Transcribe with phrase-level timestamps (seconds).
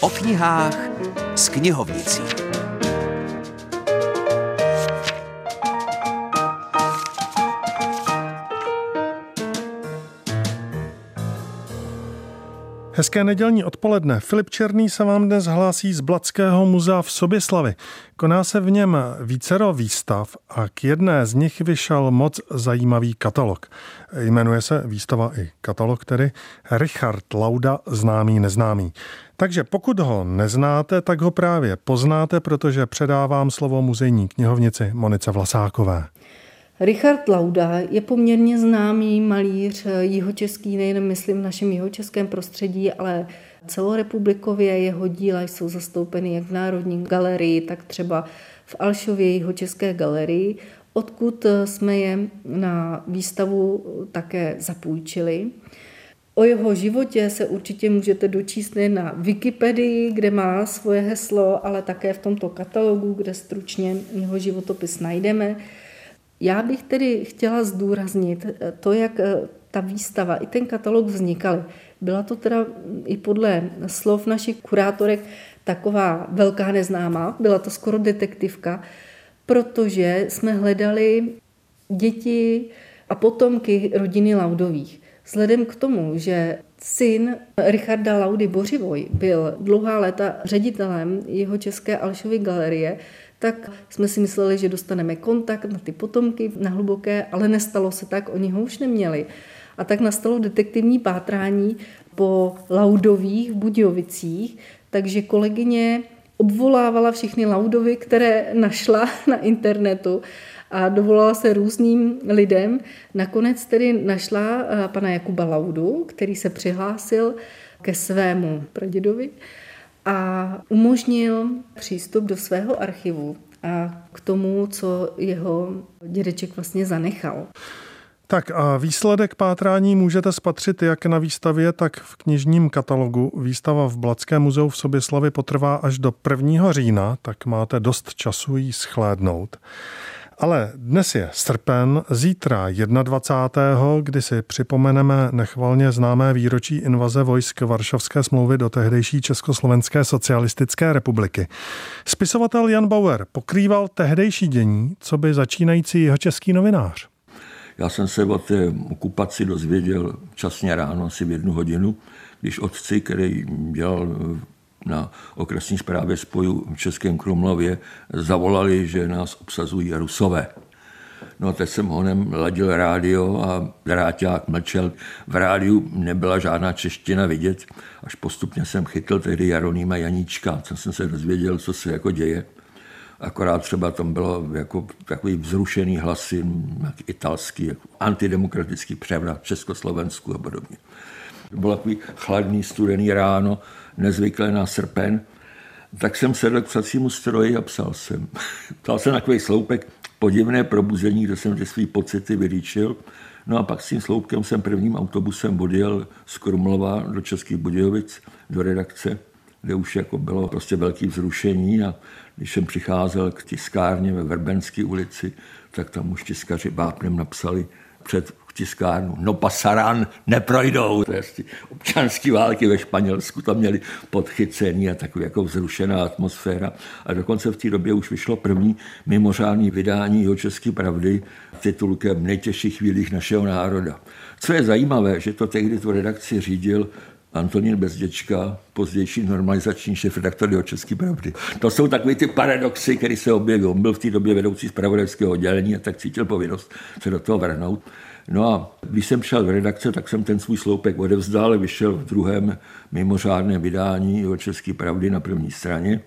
[0.00, 0.78] O knihách
[1.34, 2.53] s knihovnicí.
[12.96, 14.20] Hezké nedělní odpoledne.
[14.20, 17.74] Filip Černý se vám dnes hlásí z Blackého muzea v Soběslavi.
[18.16, 23.66] Koná se v něm vícero výstav a k jedné z nich vyšel moc zajímavý katalog.
[24.20, 26.32] Jmenuje se výstava i katalog, tedy
[26.70, 28.92] Richard Lauda známý neznámý.
[29.36, 36.06] Takže pokud ho neznáte, tak ho právě poznáte, protože předávám slovo muzejní knihovnici Monice Vlasákové.
[36.80, 43.26] Richard Lauda je poměrně známý malíř jihočeský, nejen myslím v našem jihočeském prostředí, ale
[43.66, 48.24] celorepublikově jeho díla jsou zastoupeny jak v Národní galerii, tak třeba
[48.66, 50.56] v Alšově jihočeské galerii,
[50.92, 55.46] odkud jsme je na výstavu také zapůjčili.
[56.34, 61.82] O jeho životě se určitě můžete dočíst nejen na Wikipedii, kde má svoje heslo, ale
[61.82, 65.56] také v tomto katalogu, kde stručně jeho životopis najdeme.
[66.40, 71.62] Já bych tedy chtěla zdůraznit eh, to, jak eh, ta výstava i ten katalog vznikaly.
[72.00, 72.66] Byla to teda
[73.06, 75.20] i podle slov našich kurátorek
[75.64, 78.82] taková velká neznámá, byla to skoro detektivka,
[79.46, 81.28] protože jsme hledali
[81.88, 82.64] děti
[83.08, 85.00] a potomky rodiny Laudových.
[85.24, 92.38] Vzhledem k tomu, že syn Richarda Laudy Bořivoj byl dlouhá léta ředitelem jeho české Alšovy
[92.38, 92.98] galerie,
[93.44, 98.06] tak jsme si mysleli, že dostaneme kontakt na ty potomky na hluboké, ale nestalo se
[98.06, 99.26] tak, oni ho už neměli.
[99.78, 101.76] A tak nastalo detektivní pátrání
[102.14, 104.56] po Laudových v Budějovicích,
[104.90, 106.02] takže kolegyně
[106.36, 110.22] obvolávala všechny Laudovy, které našla na internetu
[110.70, 112.80] a dovolala se různým lidem.
[113.14, 117.34] Nakonec tedy našla eh, pana Jakuba Laudu, který se přihlásil
[117.82, 119.30] ke svému pradědovi
[120.04, 125.72] a umožnil přístup do svého archivu a k tomu, co jeho
[126.08, 127.46] dědeček vlastně zanechal.
[128.26, 133.32] Tak a výsledek pátrání můžete spatřit jak na výstavě, tak v knižním katalogu.
[133.40, 136.72] Výstava v Blackém muzeu v Soběslavi potrvá až do 1.
[136.72, 139.56] října, tak máte dost času jí schlédnout.
[140.38, 142.66] Ale dnes je srpen, zítra
[143.02, 143.78] 21.
[144.02, 151.48] kdy si připomeneme nechvalně známé výročí invaze vojsk Varšavské smlouvy do tehdejší Československé socialistické republiky.
[152.06, 157.08] Spisovatel Jan Bauer pokrýval tehdejší dění, co by začínající jeho český novinář.
[157.78, 161.96] Já jsem se o té okupaci dozvěděl časně ráno, asi v jednu hodinu,
[162.40, 164.16] když otci, který dělal
[164.84, 167.78] na okresní zprávě spoju v Českém Krumlově
[168.12, 170.46] zavolali, že nás obsazují Rusové.
[171.40, 174.92] No teď jsem honem ladil rádio a dráťák mlčel.
[175.26, 177.64] V rádiu nebyla žádná čeština vidět,
[178.04, 182.46] až postupně jsem chytl tehdy Jaronýma Janíčka, co jsem se dozvěděl, co se jako děje.
[183.20, 186.44] Akorát třeba tam bylo jako takový vzrušený hlasy,
[186.84, 190.76] jak italský, jako antidemokratický převrat v Československu a podobně.
[191.54, 193.58] Bylo takový chladný, studený ráno,
[193.96, 195.20] nezvyklé na srpen,
[195.98, 198.28] tak jsem sedl k psacímu stroji a psal jsem.
[198.82, 199.86] Psal jsem takový sloupek
[200.18, 202.96] podivné probuzení, kde jsem ty svý pocity vylíčil.
[203.46, 208.20] No a pak s tím sloupkem jsem prvním autobusem odjel z Krumlova do Českých Budějovic,
[208.50, 209.18] do redakce,
[209.62, 211.94] kde už jako bylo prostě velké vzrušení a
[212.36, 215.32] když jsem přicházel k tiskárně ve Verbenské ulici,
[215.70, 217.66] tak tam už tiskaři bápnem napsali
[218.02, 219.16] před tiskárnu.
[219.18, 221.04] No pasarán neprojdou.
[221.04, 221.22] To je
[221.68, 226.72] občanské války ve Španělsku, tam měli podchycení a takový jako vzrušená atmosféra.
[227.06, 228.76] A dokonce v té době už vyšlo první
[229.06, 231.22] mimořádné vydání jeho České pravdy
[231.60, 234.00] titulkem Nejtěžších chvílích našeho národa.
[234.40, 236.88] Co je zajímavé, že to tehdy tu redakci řídil
[237.34, 241.32] Antonín Bezděčka, pozdější normalizační šéf redaktor jeho České pravdy.
[241.58, 243.64] To jsou takové ty paradoxy, které se objeví.
[243.64, 246.72] On byl v té době vedoucí zpravodajského oddělení a tak cítil povinnost
[247.02, 247.82] se do toho vrhnout.
[248.28, 252.04] No a když jsem šel v redakce, tak jsem ten svůj sloupek odevzdal, vyšel v
[252.04, 252.58] druhém
[252.92, 256.00] mimořádném vydání o České pravdy na první straně.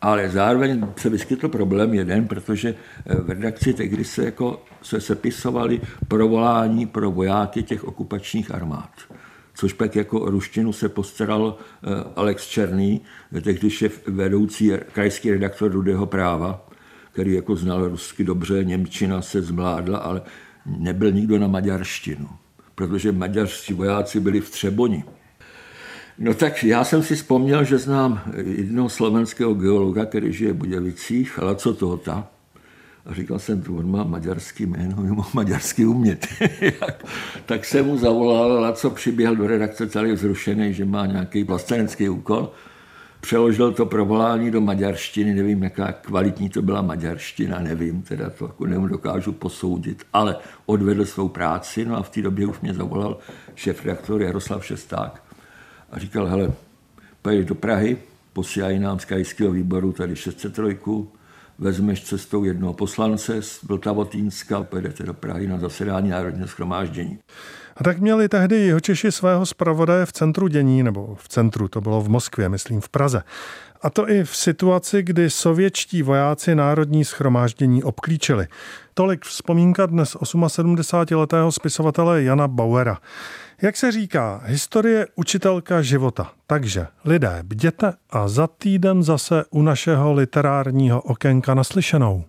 [0.00, 2.74] Ale zároveň se vyskytl problém jeden, protože
[3.06, 8.90] eh, v redakci tehdy se, jako, se sepisovali provolání pro vojáky těch okupačních armád.
[9.54, 13.00] Což pak jako ruštinu se postaral eh, Alex Černý,
[13.42, 16.68] tehdy šef vedoucí krajský redaktor Rudého práva,
[17.12, 20.22] který jako znal rusky dobře, Němčina se zmládla, ale
[20.66, 22.28] nebyl nikdo na maďarštinu,
[22.74, 25.04] protože maďarští vojáci byli v Třeboni.
[26.18, 31.38] No tak já jsem si vzpomněl, že znám jednoho slovenského geologa, který žije v Budějovicích,
[31.56, 32.28] co Tóta.
[33.06, 36.26] A říkal jsem, to on má maďarský jméno, mimo maďarsky umět.
[37.46, 42.08] tak jsem mu zavolal, a co přiběhl do redakce celý zrušený, že má nějaký vlastenecký
[42.08, 42.52] úkol.
[43.22, 48.66] Přeložil to provolání do maďarštiny, nevím, jaká kvalitní to byla maďarština, nevím, teda to jako
[48.66, 50.36] dokážu posoudit, ale
[50.66, 53.18] odvedl svou práci, no a v té době už mě zavolal
[53.54, 55.22] šéf redaktor Jaroslav Šesták
[55.90, 56.52] a říkal, hele,
[57.22, 57.98] pojedeš do Prahy,
[58.32, 60.78] posílají nám z krajského výboru tady 603,
[61.62, 67.18] vezmeš cestou jednoho poslance z Vltavotínska, pojedete do Prahy na zasedání Národního schromáždění.
[67.76, 71.80] A tak měli tehdy jeho Češi svého zpravodaje v centru dění, nebo v centru, to
[71.80, 73.22] bylo v Moskvě, myslím v Praze.
[73.82, 78.46] A to i v situaci, kdy sovětští vojáci národní schromáždění obklíčili.
[78.94, 82.98] Tolik vzpomínka dnes 78-letého spisovatele Jana Bauera.
[83.62, 86.32] Jak se říká, historie učitelka života.
[86.46, 92.24] Takže lidé, bděte a za týden zase u našeho literárního okénka naslyšenou.